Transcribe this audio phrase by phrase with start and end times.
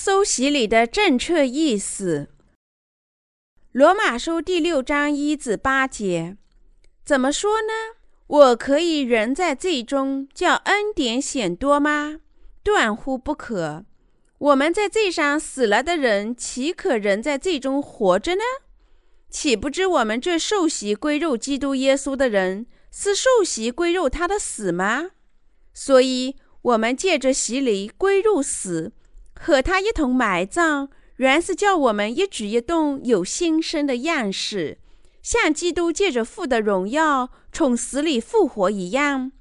[0.00, 2.30] 耶稣洗礼的正确意思。
[3.72, 6.38] 罗马书第六章一至八节，
[7.04, 7.98] 怎么说呢？
[8.26, 12.20] 我可以人在罪中，叫恩典显多吗？
[12.62, 13.84] 断乎不可。
[14.38, 18.42] 我们在罪上死了的人，岂可人在罪中活着呢？
[19.28, 25.10] 岂不知我们这受洗归入基督耶稣的人，是受洗归入他的死吗？
[25.74, 28.94] 所以，我们借着洗礼归入死，
[29.42, 34.76] 和他一同埋葬，原是叫我们一举一动有新生的样式。
[35.22, 39.32] 像基督借着父的荣耀从死里复活一样，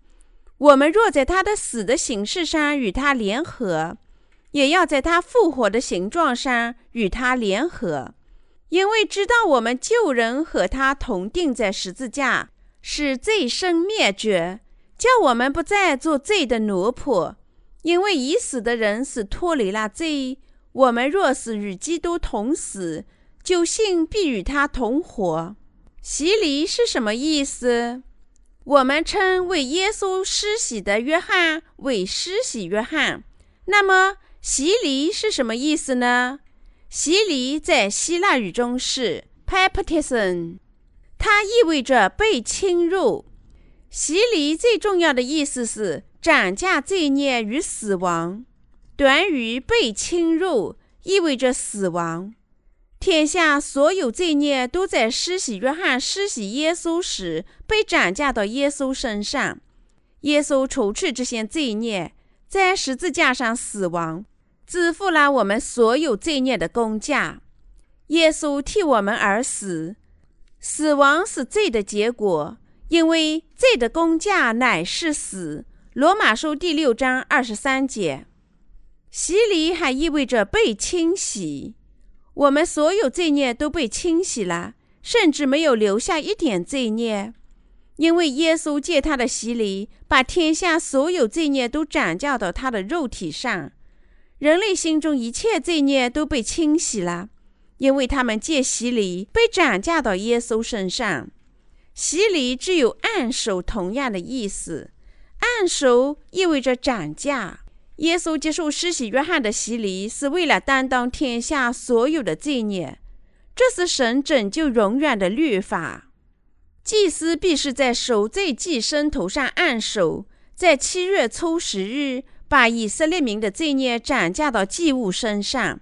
[0.58, 3.98] 我们若在他的死的形式上与他联合，
[4.52, 8.14] 也要在他复活的形状上与他联合，
[8.70, 12.50] 因为知道我们旧人和他同定在十字架，
[12.82, 14.62] 使罪生灭绝，
[14.98, 17.36] 叫我们不再做罪的奴仆。
[17.82, 20.40] 因为已死的人是脱离了罪，
[20.72, 23.06] 我们若是与基督同死，
[23.44, 25.56] 就信必与他同活。
[26.02, 28.04] 洗礼是什么意思？
[28.66, 33.24] 我们称为耶稣施洗的约翰为施洗约翰。
[33.66, 36.40] 那么，洗礼是什么意思呢？
[36.90, 40.58] 洗礼在希腊语中是 baptism，
[41.18, 43.26] 它意味着被侵入。
[43.90, 48.46] 洗礼最重要的意思是涨价罪孽与死亡。
[48.96, 52.34] 短语被侵入意味着死亡。
[53.00, 59.58] 天下所有罪孽都在施洗约翰施洗耶稣时被涨价到耶稣身上。
[60.22, 62.14] 耶稣除去这些罪孽，
[62.50, 64.26] 在十字架上死亡，
[64.68, 67.42] 支付了我们所有罪孽的公价。
[68.08, 69.96] 耶稣替我们而死，
[70.60, 72.58] 死亡是罪的结果，
[72.90, 75.64] 因为罪的公价乃是死。
[76.00, 78.26] 罗马书第六章二十三节。
[79.12, 81.76] 洗礼还意味着被清洗。
[82.36, 87.34] 我们所有罪孽都被清洗了，甚至没有留下一点罪孽，
[87.98, 93.70] 因为耶稣借他的洗礼，把天下所有罪孽都转嫁到他的肉体上。
[94.38, 97.28] 人类心中一切罪孽都被清洗了，
[97.80, 101.30] 因为他们借洗礼被转嫁到耶稣身上。
[101.94, 104.92] 洗礼只有按手同样的意思，
[105.40, 107.62] 按手意味着涨价。
[107.98, 113.00] 耶稣接受施洗约翰的洗礼，是为了担当天下所有的罪孽。
[113.54, 116.06] 这是神拯救永远的律法。
[116.84, 125.82] 祭司必须在赎罪祭牲头上按手，在七月初十日把以色列民的罪孽转嫁到祭物身上。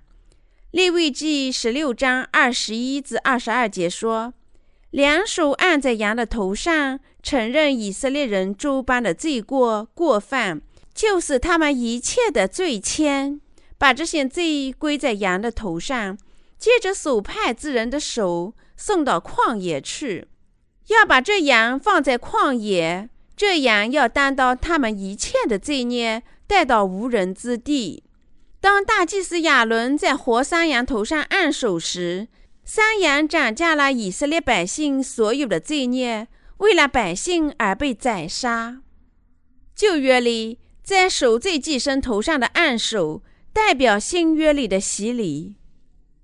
[0.72, 4.34] 利未记十六章二十一至二十二节说
[4.92, 10.62] ：“两手按在羊的头上，承认以色列人诸般的罪过过犯。”
[10.98, 13.40] 就是他们一切的罪愆，
[13.78, 16.18] 把这些罪归在羊的头上，
[16.58, 20.28] 借着所派之人的手送到旷野去，
[20.88, 28.04] 要把这羊放在旷野，这羊要担当他们一切的罪孽，带到无人之地。
[28.60, 32.28] 当大祭司亚伦在活山羊头上按手时，
[32.68, 38.82] 山羊涨价了以色列百姓所有的罪孽，为了百姓而被宰杀。
[39.74, 40.60] 旧约里。
[40.84, 45.56] 在守罪祭牲头上的按手，代表新约里的洗礼。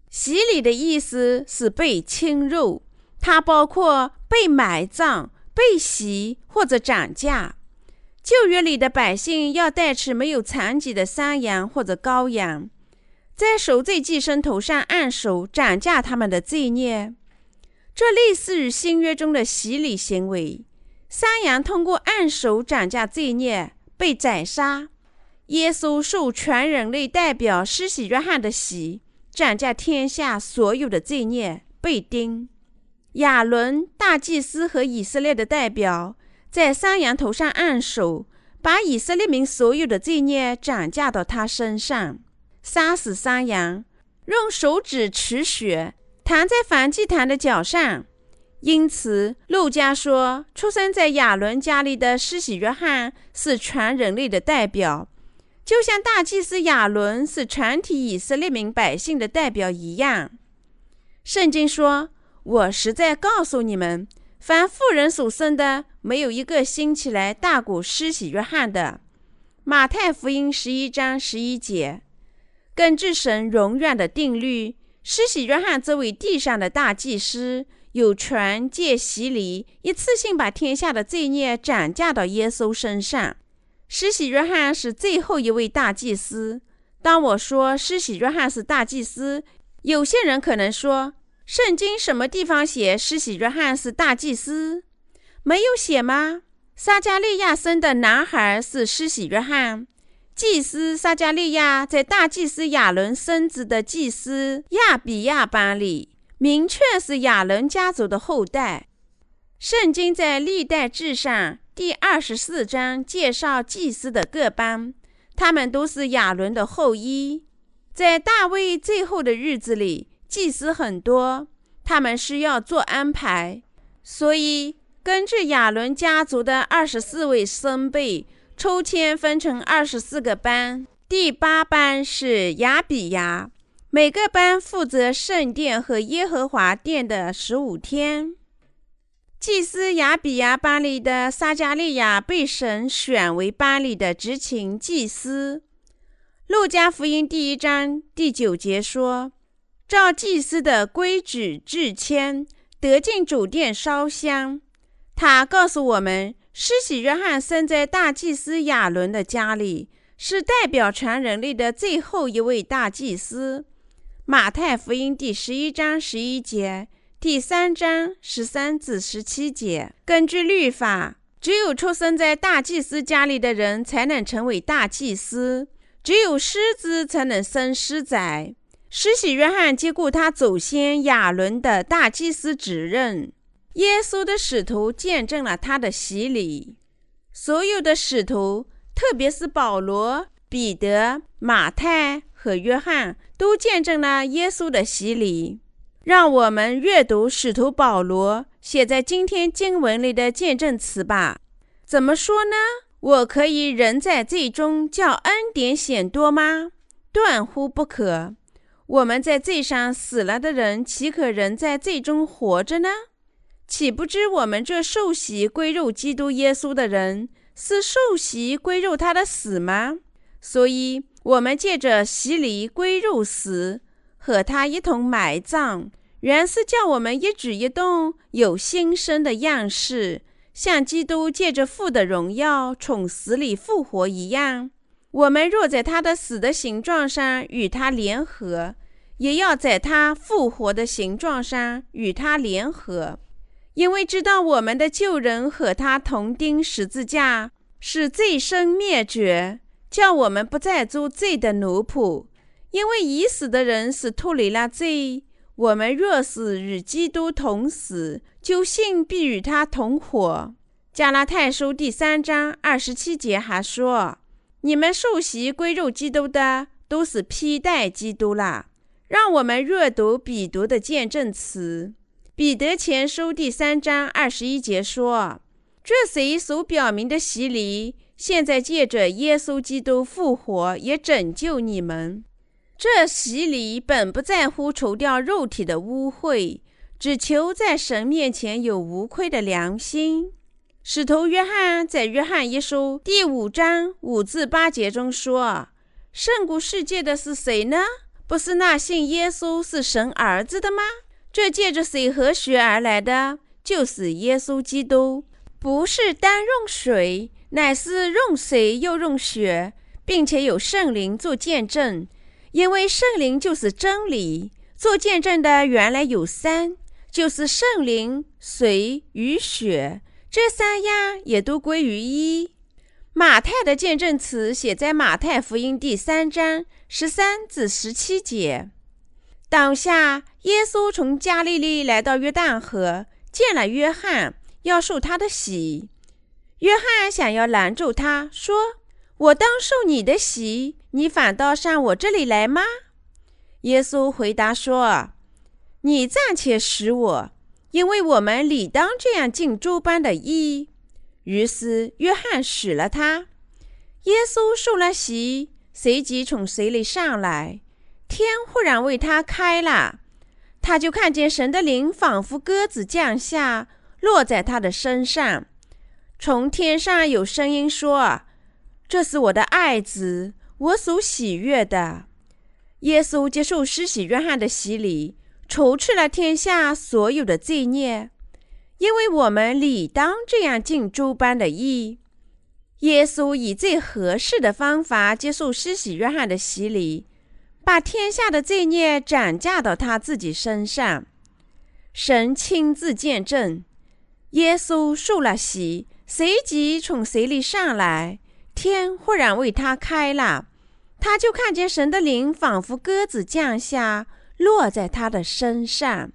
[0.09, 2.83] 洗礼的意思是被侵入，
[3.19, 7.57] 它包括被埋葬、被洗或者涨价。
[8.23, 12.69] 旧约里的百姓要带去没有残疾的山羊或者羔羊，
[13.35, 17.13] 在守罪祭牲头上按手，斩价他们的罪孽。
[17.95, 20.65] 这类似于新约中的洗礼行为。
[21.09, 23.73] 山羊通过按手斩价罪孽。
[23.95, 24.89] 被宰杀，
[25.45, 29.01] 耶稣受全人类代表施洗约翰的洗，
[29.31, 32.49] 斩下天下所有的罪孽，被钉。
[33.13, 36.17] 亚伦大祭司和以色列的代表
[36.51, 38.25] 在山羊头上按手，
[38.61, 42.19] 把以色列民所有的罪孽斩嫁到他身上，
[42.63, 43.85] 杀死山羊，
[44.25, 45.93] 用手指取血，
[46.23, 48.05] 弹在燔祭坛的脚上。
[48.61, 55.09] 因此，陆家说，出生在亚伦家里的施洗约翰是全人类的代表，
[55.65, 60.31] 就像大祭司亚伦是全体以色列民百姓的代表一样。
[61.25, 62.09] 圣经说
[62.43, 64.07] ：“我实在告诉你们，
[64.39, 69.01] 凡妇人所生的，没有一个兴起来大过施洗约翰的。”
[69.65, 72.01] 马太福音十一章十一节。
[72.75, 77.65] 根据神永远的定律，施洗约翰这位地上的大祭司。
[77.93, 83.35] 有权借洗礼，一次性把天下的罪孽转嫁到耶稣身上。
[83.87, 86.59] 施洗约翰是最后一位大祭司，
[87.03, 89.43] 当我说施洗约翰是大祭司，
[89.83, 91.13] 有些人可能说
[91.45, 94.83] ：“圣经什么地方写施洗约翰是大祭司？
[95.43, 96.41] 没有写吗？”
[96.75, 99.85] 撒加利亚生的男孩是施洗约翰，
[100.35, 108.87] 祭司撒加利亚在大祭司亚伦生子的祭司亚比亚班里，明确是亚伦家族的后代。
[109.59, 114.93] 圣经在历代志上第二十四章介绍祭司的各班，
[115.35, 117.43] 他们都是亚伦的后裔。
[117.93, 121.47] 在大卫最后的日子里，祭司很多，
[121.83, 123.61] 他们需要做安排，
[124.03, 124.77] 所以。
[125.03, 133.49] 根据亚伦家族的二十四位孙辈抽签分成二十四个班，第八班是亚比亚，
[133.89, 138.35] 每个班负责圣殿和耶和华殿的十五天。
[139.39, 145.63] 祭司亚比亚班里的撒加利亚被神选为班里的执勤祭司。
[146.47, 149.33] 路加福音第一章第九节说
[149.87, 152.47] ：“照祭司的规矩制签，
[152.79, 154.61] 得进主殿烧香。”
[155.15, 163.65] 他告诉我们，施洗约翰生在大祭司亚伦的家里，是代表全人类的最后一位大祭司。
[164.25, 166.87] 马太福音第十一章十一节，
[167.19, 169.93] 第三章十三至十七节。
[170.05, 175.67] 根据律法，只有出生在大祭司家里的人才能成为大祭司，
[176.03, 178.53] 只有狮子才能生狮仔。
[178.91, 183.31] 施洗约翰接过他祖先亚伦的大祭司职任。
[183.73, 186.75] 耶稣的使徒见证了他的洗礼，
[187.31, 195.59] 所有的使徒，特别是保罗、彼得、马太和约翰，都见证了耶稣的洗礼。
[196.03, 201.39] 让我们阅读使徒保罗写在今天经文里的见证词吧。
[201.85, 202.55] 怎么说呢？
[202.99, 206.71] 我可以人在罪中，叫恩典显多吗？
[207.11, 208.35] 断乎不可。
[208.85, 212.89] 我们在罪上死了的人，岂可人在罪中活着呢？
[213.75, 219.97] 岂不知我们这受洗归入基督耶稣的人，是受洗归入他的死吗？
[220.39, 223.81] 所以，我们借着洗礼归入死，
[224.19, 225.89] 和他一同埋葬，
[226.19, 230.21] 原是叫我们一举一动有新生的样式，
[230.53, 234.69] 像基督借着父的荣耀从死里复活一样。
[235.09, 238.75] 我们若在他的死的形状上与他联合，
[239.17, 243.17] 也要在他复活的形状上与他联合。
[243.75, 249.59] 因为知道我们的旧人和他同钉十字架，使罪生灭绝，
[249.89, 252.27] 叫我们不再做罪的奴仆。
[252.71, 255.23] 因为已死的人是脱离了罪，
[255.55, 260.55] 我们若是与基督同死，就信必与他同活。
[260.91, 264.17] 加拉太书第三章二十七节还说
[264.61, 268.67] ：“你们受洗归入基督的，都是披戴基督了。”
[269.07, 271.93] 让我们阅读彼得的见证词。
[272.35, 275.39] 彼得前书第三章二十一节说
[275.83, 282.23] ：“这谁所表明的洗礼，现在借着耶稣基督复活，也拯救你们。
[282.75, 286.61] 这洗礼本不在乎除掉肉体的污秽，
[286.97, 290.31] 只求在神面前有无愧的良心。”
[290.81, 295.67] 使徒约翰在约翰一书第五章五至八节中说
[296.11, 297.83] ：“胜过世界的是谁呢？
[298.25, 300.81] 不是那信耶稣是神儿子的吗？”
[301.33, 305.25] 这借着水和血而来的，就是耶稣基督，
[305.57, 309.73] 不是单用水，乃是用水又用血，
[310.05, 312.07] 并且有圣灵做见证。
[312.51, 316.77] 因为圣灵就是真理，做见证的原来有三，
[317.11, 322.51] 就是圣灵、水与血，这三样也都归于一。
[323.13, 328.69] 马太的见证词写在马太福音第三章十三至十七节。
[329.53, 334.33] 当下，耶稣从加利利来到约旦河，见了约翰，
[334.63, 335.89] 要受他的洗。
[336.61, 338.55] 约翰想要拦住他，说
[339.15, 342.63] ：“我当受你的洗，你反倒上我这里来吗？”
[343.61, 345.11] 耶稣回答说
[345.81, 347.31] ：“你暂且使我，
[347.69, 350.69] 因为我们理当这样尽诸般的义。”
[351.25, 353.27] 于是约翰使了他。
[354.05, 357.59] 耶稣受了洗，随即从水里上来。
[358.13, 359.99] 天忽然为他开了，
[360.61, 363.67] 他就看见神的灵仿佛鸽子降下，
[364.01, 365.47] 落在他的身上。
[366.19, 368.21] 从天上有声音说
[368.87, 372.05] ：“这是我的爱子，我所喜悦的。”
[372.81, 375.17] 耶稣接受施洗约翰的洗礼，
[375.47, 378.11] 除去了天下所有的罪孽，
[378.77, 381.97] 因为我们理当这样尽诸般的义。
[382.81, 387.07] 耶稣以最合适的方法接受施洗约翰的洗礼，
[387.63, 391.05] 把天下的罪孽转嫁到他自己身上。
[391.93, 393.63] 神亲自见证，
[394.31, 398.19] 耶稣受了洗，随即从水里上来，
[398.55, 400.47] 天忽然为他开了，
[400.99, 406.11] 他就看见神的灵仿佛鸽子降下，落在他的身上。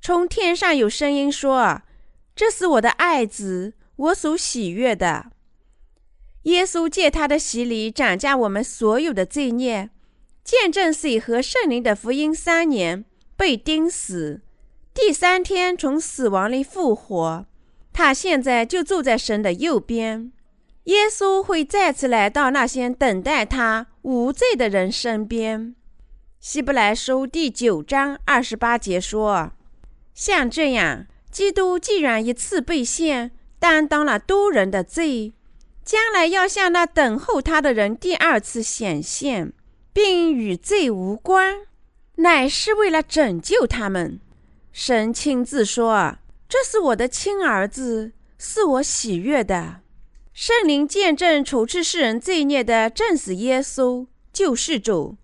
[0.00, 1.82] 从天上有声音说
[2.36, 5.30] ：“这是我的爱子，我所喜悦的。”
[6.44, 9.88] 耶稣借他的洗礼斩价我们所有的罪孽，
[10.44, 14.42] 见证水和圣灵的福音三年，被钉死，
[14.92, 17.46] 第三天从死亡里复活。
[17.94, 20.32] 他现在就坐在神的右边。
[20.84, 25.74] 耶稣会再次来到那些等待他无罪的人身边。
[26.38, 29.52] 希伯来书第九章二十八节说
[30.12, 35.32] ：“像这样，基督既然一次被献，担当了多人的罪。”
[35.82, 39.52] 将来要向那等候他的人第二次显现，
[39.94, 41.66] 并与罪无关，
[42.16, 44.20] 乃是为了拯救他们。
[44.72, 49.82] 神亲自说：“这是我的亲儿子，是我喜悦的。”
[50.34, 55.16] 圣灵见证处置世人罪孽的正是耶稣救世主。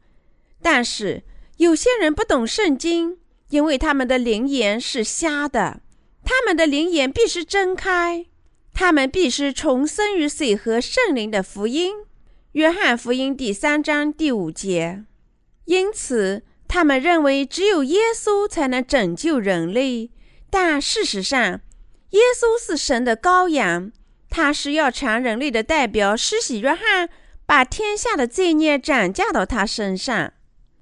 [0.62, 1.24] 但是
[1.56, 5.82] 有些人不懂圣经，因为他们的灵眼是瞎的，
[6.24, 8.26] 他们的灵眼必须睁开。
[8.72, 11.92] 他们必须重生于水和圣灵的福音，
[12.52, 15.04] 约翰福音第三章第五节。
[15.66, 20.10] 因此，他们认为只有耶稣才能拯救人类。
[20.50, 21.60] 但事实上，
[22.10, 23.92] 耶稣是神的羔羊，
[24.28, 26.16] 他是要传人类的代表。
[26.16, 27.08] 施洗约翰
[27.46, 30.32] 把天下的罪孽转嫁到他身上，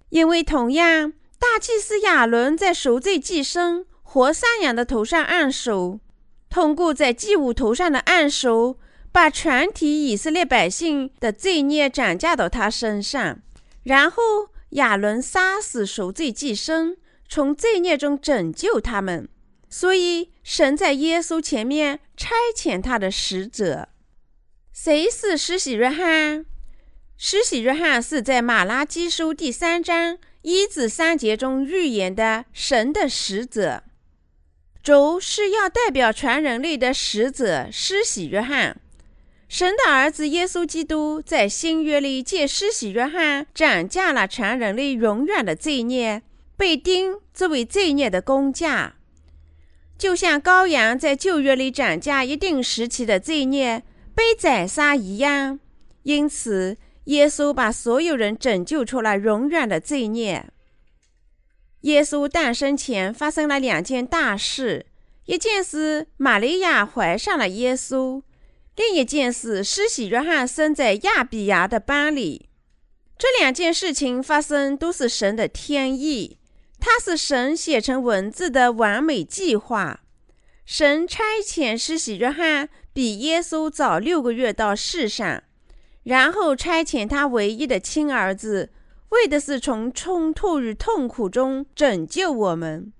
[0.09, 6.01] 因为同样，大祭司亚伦在赎罪祭牲活山羊的头上按手。
[6.49, 8.79] 通过在祭物头上的按手，
[9.11, 13.41] 把全体以色列百姓的罪孽转嫁到他身上，
[13.85, 14.23] 然后
[14.71, 16.97] 亚伦杀死赎罪祭牲，
[17.29, 19.29] 从罪孽中拯救他们。
[19.71, 23.89] 所以神在耶稣前面差遣他的使者。
[24.73, 26.47] 谁是施洗约翰？
[27.17, 33.83] 施洗约翰是在马拉基书第三章一至三节中预言的神的使者。
[34.83, 38.81] 主是要代表全人类的使者施洗约翰，
[39.49, 46.23] 神的儿子耶稣基督在新约里借施洗约翰斩价了全人类永远的罪孽，
[46.57, 48.97] 被钉作为罪孽的工价，
[49.97, 53.83] 就像羔羊在旧约里斩价一定时期的罪孽
[54.15, 55.59] 被宰杀一样。
[56.03, 60.47] 因此，耶稣把所有人拯救出了永远的罪孽。
[61.83, 64.85] 耶稣诞生前发生了两件大事，
[65.25, 68.23] 一件是玛利亚怀上了耶稣，
[68.79, 72.49] 另一件是施洗约翰生在亚比亚的班里。
[73.19, 76.39] 这两件事情发生都是神的天意，
[76.79, 80.03] 它是神写成文字的完美计划。
[80.65, 85.43] 神差遣施洗约翰比耶稣早六个月到世上，
[86.05, 88.71] 然后差遣他唯一的亲儿子。
[89.09, 92.93] 为的是从冲突与痛苦中拯救我们，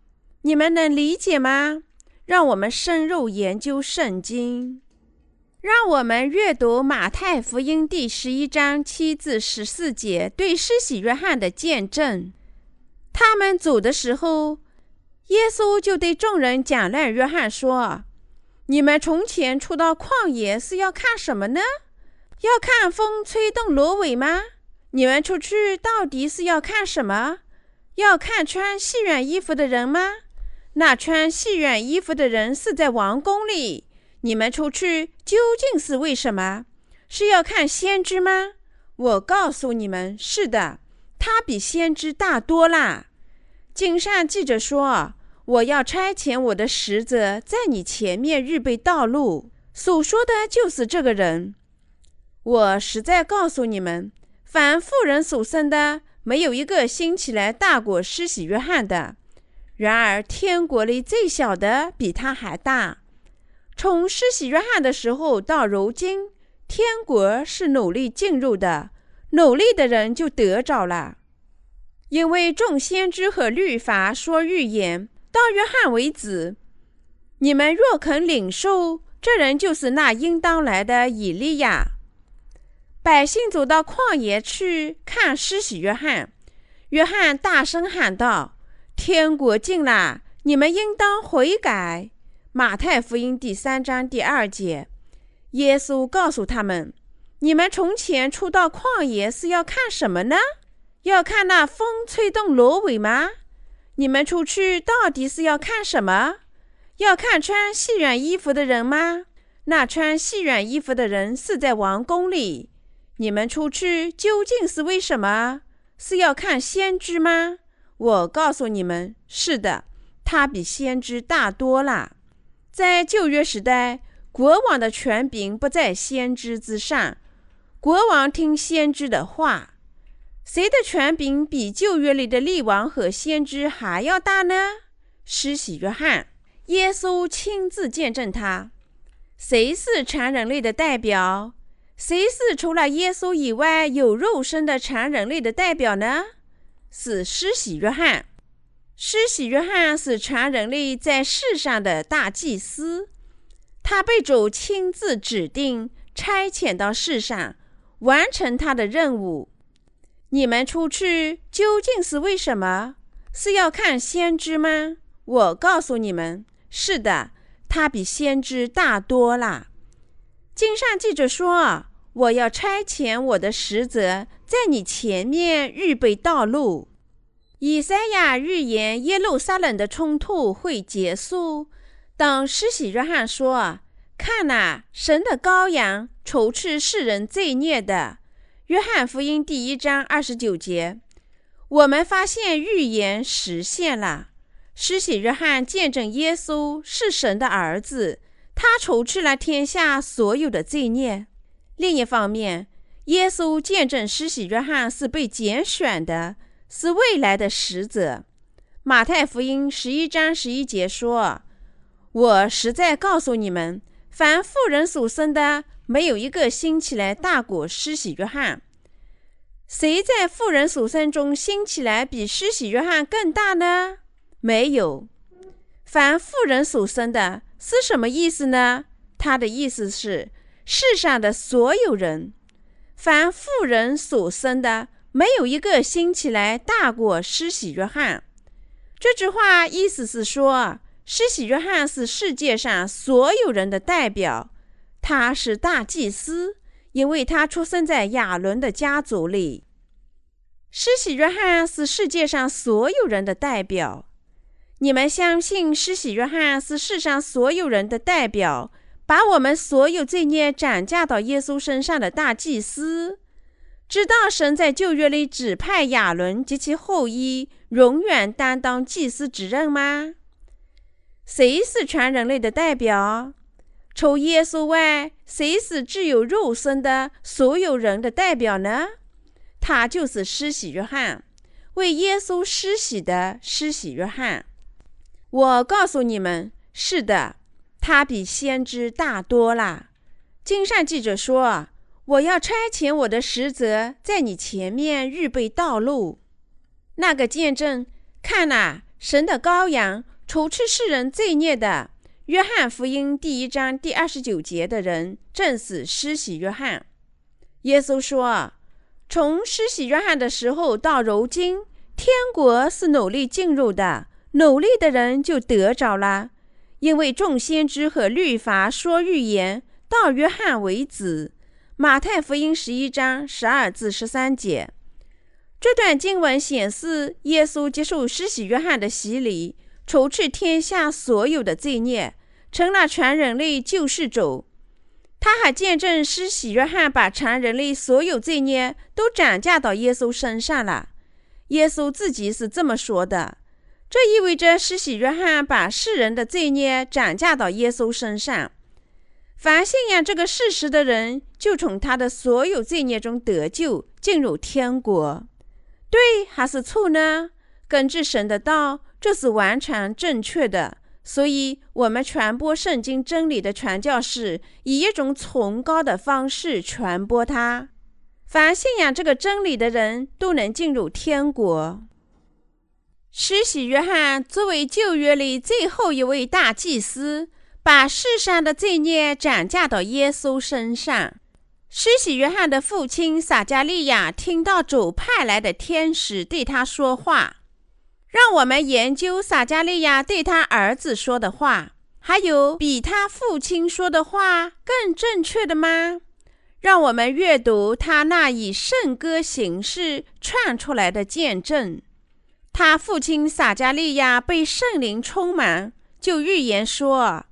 [0.43, 1.85] 你们能理解吗？
[2.25, 4.81] 让我们深入研究圣经，
[5.61, 12.33] 让我们阅读马太福音第十一章七至十四节对施洗约翰的见证。
[13.13, 14.59] 他们走的时候，
[15.27, 18.05] 耶稣就对众人讲论约翰说
[18.67, 21.61] ：“你们从前出到旷野是要看什么呢？
[22.43, 24.41] 要看风吹动芦苇吗？”
[24.93, 27.39] 你们出去到底是要看什么？
[27.97, 30.13] 要看穿细软衣服的人吗？
[30.75, 33.88] 那穿细软衣服的人是在王宫里。
[34.23, 36.67] 你们出去究竟是为什么？
[37.09, 38.53] 是要看先知吗？
[38.97, 40.81] 我告诉你们，是的，
[41.19, 43.07] 他比先知大多啦。
[43.73, 45.15] 经上记着说
[45.47, 51.55] ：“我要差遣我的使者在你前面预备道路。”所说的就是这个人。
[52.43, 54.11] 我实在告诉你们。
[54.45, 59.15] 凡妇人所生的，没有一个兴起来大过施洗约翰的。
[59.77, 62.99] 然而天国里最小的比他还大。
[63.79, 66.31] 从施洗约翰的时候到如今，
[66.67, 68.91] 天国是努力进入的，
[69.31, 71.19] 努力的人就得着了。
[72.09, 76.57] 因为众先知和律法说预言到约翰为止。
[77.39, 81.85] 你们若肯领受，这人就是那应当来的以利亚。
[83.01, 86.33] 百姓走到旷野去看施洗约翰，
[86.89, 88.57] 约翰大声喊道
[88.97, 92.11] ：“天国近了，你们应当悔改。”
[92.59, 94.89] 马太福音第三章第二节。
[95.53, 96.93] 耶稣告诉他们
[97.39, 100.35] ：“你们从前出到旷野是要看什么呢？
[101.03, 103.29] 要看那风吹动芦苇吗？
[103.95, 106.39] 你们出去到底是要看什么？
[106.97, 109.27] 要看穿细软衣服的人吗？
[109.67, 112.71] 那穿细软衣服的人是在王宫里。
[113.19, 115.61] 你们出去究竟是为什么？
[115.97, 117.59] 是要看先知吗？
[117.99, 119.85] 我告诉你们，是的，
[120.25, 122.17] 他比先知大多了。
[122.79, 123.99] 在旧约时代。”
[124.31, 127.17] 国王的权柄不在先知之上，
[127.81, 129.75] 国王听先知的话。
[130.45, 134.55] 谁的权柄比旧约里的立王和先知还要大呢？
[135.25, 136.29] 施洗约翰，
[136.67, 138.71] 耶稣亲自见证他。
[139.37, 141.55] 谁是全人类的代表？
[141.97, 146.25] 谁是除了耶稣以外有肉身的全人类的代表呢？
[146.93, 148.27] 是施洗约翰。
[149.01, 153.09] 施洗约翰是全人类在世上的大祭司。
[153.81, 157.55] 他被主亲自指定差遣到世上，
[158.01, 159.51] 完成他的任务。
[160.31, 162.97] 你们出去究竟是为什么？
[163.33, 164.97] 是要看先知吗？
[165.25, 167.31] 我告诉你们，是的，
[167.69, 169.69] 他比先知大多了。
[170.57, 176.88] 经上记着说：“我要差遣我的使者在你前面预备道路。”
[177.59, 181.69] 以赛亚预言耶路撒冷的冲突会结束。
[182.17, 183.81] 当施洗约翰说
[184.17, 188.19] ：“看呐，神的羔羊，除去世人罪孽的。”
[188.67, 191.01] 约翰福音第一章二十九节，
[191.69, 194.29] 我们发现预言实现了。
[194.75, 198.21] 施洗约翰见证耶稣是神的儿子，
[198.55, 201.27] 他除去了天下所有的罪孽。
[201.77, 202.69] 另一方面，
[203.07, 206.37] 耶稣见证施洗约翰是被拣选的，
[206.69, 208.25] 是未来的使者。
[208.83, 211.43] 马太福音十一章十一节说。
[212.13, 218.63] 我实在告诉你们，凡妇人所生的，没有一个兴起来大过施洗约翰。
[219.69, 223.99] 谁在妇人所生中兴起来比施洗约翰更大呢？
[224.41, 225.07] 没有。
[225.85, 228.87] 凡妇人所生的是什么意思呢？
[229.19, 230.31] 他的意思是
[230.65, 232.33] 世上的所有人。
[232.97, 238.23] 凡妇人所生的，没有一个兴起来大过施洗约翰。
[239.01, 240.79] 这句话意思是说。
[241.11, 244.51] 施洗约翰是世界上所有人的代表，
[245.01, 246.59] 他是大祭司，
[246.93, 249.65] 因为他出生在亚伦的家族里。
[250.71, 254.05] 施洗约翰是世界上所有人的代表。
[254.81, 258.71] 你们相信施洗约翰是世上所有人的代表，
[259.07, 263.19] 把我们所有罪孽转嫁到耶稣身上的大祭司？
[263.89, 270.15] 知道神在旧约里指派亚伦及其后裔永远担当祭司之任吗？
[271.25, 273.33] 谁是全人类的代表？
[273.95, 278.87] 除耶稣外，谁是具有肉身的所有人的代表呢？
[279.59, 281.25] 他就是施洗约翰，
[281.75, 284.45] 为耶稣施洗的施洗约翰。
[285.31, 287.37] 我告诉你们，是的，
[287.81, 289.87] 他比先知大多了。
[290.45, 291.67] 经上记者说
[292.09, 296.21] ：“我要差遣我的使者在你前面预备道路。”
[296.97, 297.85] 那个见证，
[298.23, 300.05] 看呐，神的羔羊。
[300.27, 301.91] 除去世人罪孽的，
[302.27, 306.85] 约翰福音第一章第二十九节的人，正是施洗约翰。
[307.63, 308.53] 耶稣说
[309.09, 311.61] ：“从施洗约翰的时候到如今，
[311.97, 316.31] 天国是努力进入的，努力的人就得着了。
[316.81, 321.33] 因为众先知和律法说预言，到约翰为止。”
[321.81, 324.69] 马太福音十一章十二至十三节。
[325.61, 329.55] 这段经文显示，耶稣接受施洗约翰的洗礼。
[329.87, 332.17] 除去天下所有的罪孽，
[332.51, 334.45] 成了全人类救世主。
[335.21, 340.89] 他还见证施洗约翰把全人类所有罪孽都转嫁到耶稣身上了。
[341.49, 343.39] 耶稣自己是这么说的。
[343.89, 348.51] 这意味着施洗约翰把世人的罪孽转嫁到耶稣身上。
[349.39, 355.27] 凡信仰这个事实的人，就从他的所有罪孽中得救，进入天国。
[355.89, 357.31] 对还是错呢？
[357.67, 358.81] 根据神的道。
[359.01, 367.69] 这是完全正确的，所以我们传播圣经真理的传教士以一种崇高的方式传播它。
[368.27, 371.81] 凡信仰这个真理的人都能进入天国。
[373.13, 377.29] 施洗约翰作为旧约里最后一位大祭司，
[377.69, 381.13] 把世上的罪孽转嫁到耶稣身上。
[381.69, 387.37] 施洗约翰的父亲撒加利亚听到主派来的天使对他说话。
[388.09, 391.73] 让我们研究撒加利亚对他儿子说的话。
[391.99, 396.01] 还有比他父亲说的话更正确的吗？
[396.61, 401.83] 让我们阅读他那以圣歌形式串出来的见证。
[402.51, 407.27] 他父亲撒加利亚被圣灵充满，就预言说：“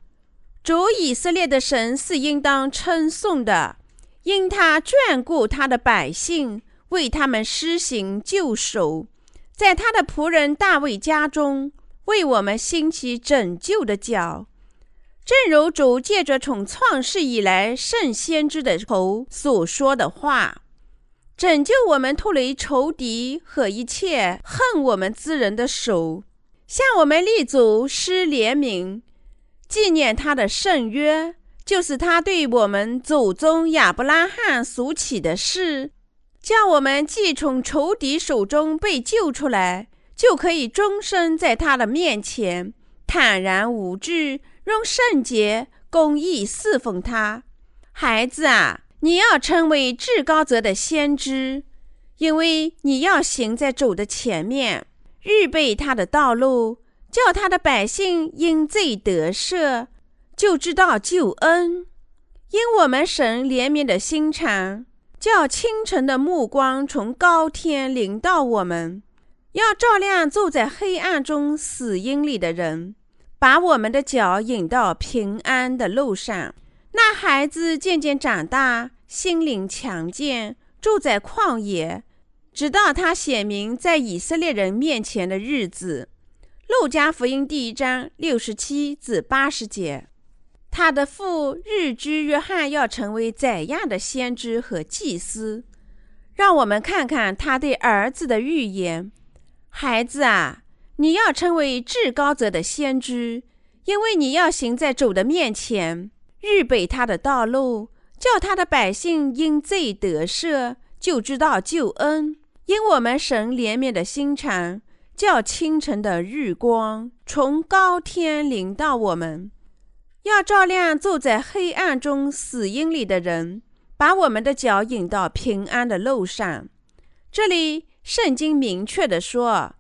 [0.67, 3.77] 主以色列的神是应当称颂的，
[4.25, 9.07] 因他眷顾他的百姓，为他们施行救赎，
[9.55, 11.71] 在他的仆人大卫家中
[12.07, 14.49] 为我们兴起拯救的脚。”
[15.25, 20.63] 正如主借着从创世以来圣先知的口所说的话，
[21.37, 26.25] 拯救我们脱离仇敌和一切恨我们之人的手，
[26.67, 29.03] 向我们立足施怜悯，
[29.69, 35.91] 纪念他的圣约，就是他对我们祖宗亚伯拉罕所起的事，
[36.41, 42.73] 叫我们既从仇敌手中被救出来，就可以终身在他的面前
[43.07, 44.43] 坦然无惧。
[44.67, 47.45] 用圣洁、公义侍奉他，
[47.93, 51.63] 孩子啊，你要成为至高者的先知，
[52.19, 54.85] 因为你要行在主的前面，
[55.23, 56.79] 预备他的道路，
[57.17, 59.87] 叫他的百姓因罪得赦，
[60.37, 61.87] 就知道救恩。
[62.51, 64.85] 因我们神怜悯的心肠，
[65.19, 69.03] 叫清晨的目光从高天临到我们，
[69.53, 72.95] 要照亮住在黑暗中死荫里的人。
[73.39, 76.55] 把我们的脚引到平安的路上。
[76.93, 82.03] 那孩子渐渐长大，心灵强健，住在旷野，
[82.53, 86.11] 直到他显明在以色列人面前的日子。
[86.69, 90.09] 路加福音第一章六十七至八十节。
[90.71, 95.65] 他的父日居约翰要成为怎样的先知和祭司？
[96.35, 99.13] 让我们看看他对儿子的预言：
[99.69, 100.63] 孩子啊。
[100.97, 103.43] 你要成为至高者的先知，
[103.85, 112.37] 因为你要行在主的面前，预备他的道路，叫他的百姓因罪得赦，就知道救恩。
[112.65, 114.81] 因我们神怜悯的心肠，
[115.17, 119.51] 叫清晨的日光从高天临到我们，
[120.25, 123.63] 要照亮坐在黑暗中死荫里的人，
[123.97, 126.69] 把我们的脚引到平安的路上。
[127.33, 129.75] 这里圣经明确的说。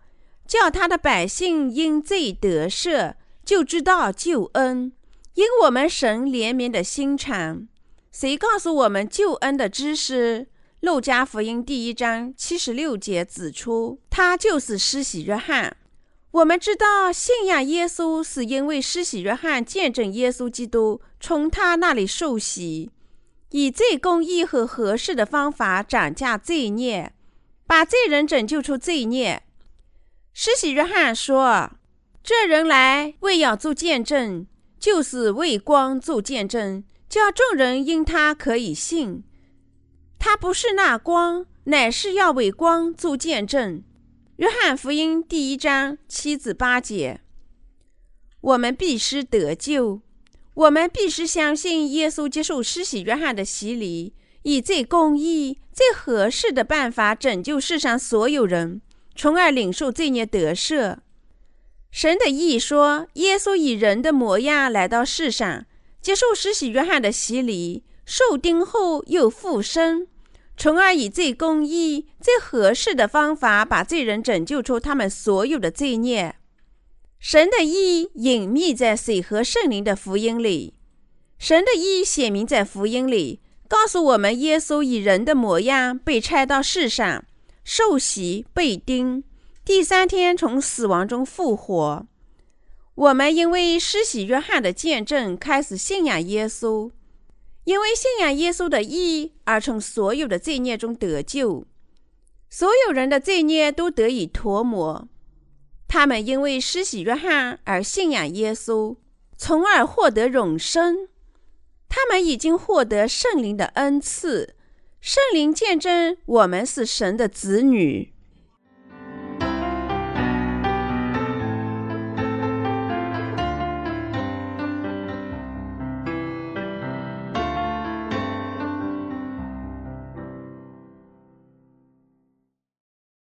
[0.46, 4.92] 叫他的百姓因罪得赦，就知道救恩。
[5.35, 7.66] 因我们神怜悯的心肠，
[8.12, 10.46] 谁告诉我们救恩的知识？
[10.87, 15.77] 路加福音第一章七十六节指出，他就是施洗约翰。
[16.31, 22.92] 我们知道信仰耶稣是因为施洗约翰见证耶稣基督从他那里受洗，
[23.51, 27.12] 以最公义和合适的方法涨价罪孽，
[27.66, 29.42] 把罪人拯救出罪孽。
[30.33, 31.72] 施洗约翰说
[32.22, 34.46] ：“这人来为要做见证，
[34.79, 39.25] 就是为光做见证，叫众人因他可以信。
[40.18, 43.83] 他不是那光，乃是要为光做见证。”
[44.37, 47.20] 约翰福音第一章七至八节。
[48.40, 50.02] 我们必须得救，
[50.55, 58.83] 我们必须相信耶稣接受施洗约翰的洗礼，以最公义、最合适的办法拯救世上所有人。
[59.14, 60.98] 从而领受罪孽得赦。
[61.90, 65.64] 神的意说，耶稣以人的模样来到世上，
[66.02, 70.07] 接受施洗约翰的洗礼，受钉后又复生，
[70.57, 76.37] 从而以最公义、最合适的方法把罪人拯救出他们所有的罪孽。
[77.19, 80.75] 神的意隐秘在水和圣灵的福音里，
[81.38, 87.25] 神的意显明在福音里，告诉我们耶稣以人的模样被差到世上。
[87.64, 89.25] 受洗被钉，
[89.64, 92.07] 第三天从死亡中复活。
[92.95, 96.92] 我们因为施洗约翰的见证开始信仰耶稣，
[97.66, 101.66] 因为信仰耶稣的义而从所有的罪孽中得救。
[102.48, 105.09] 所有人的罪孽都得以脱抹。
[105.88, 108.96] 他们因为施洗约翰而信仰耶稣，
[109.37, 111.09] 从而获得永生。
[111.88, 114.55] 他们已经获得圣灵的恩赐。
[115.00, 118.12] 圣灵见证，我们是神的子女。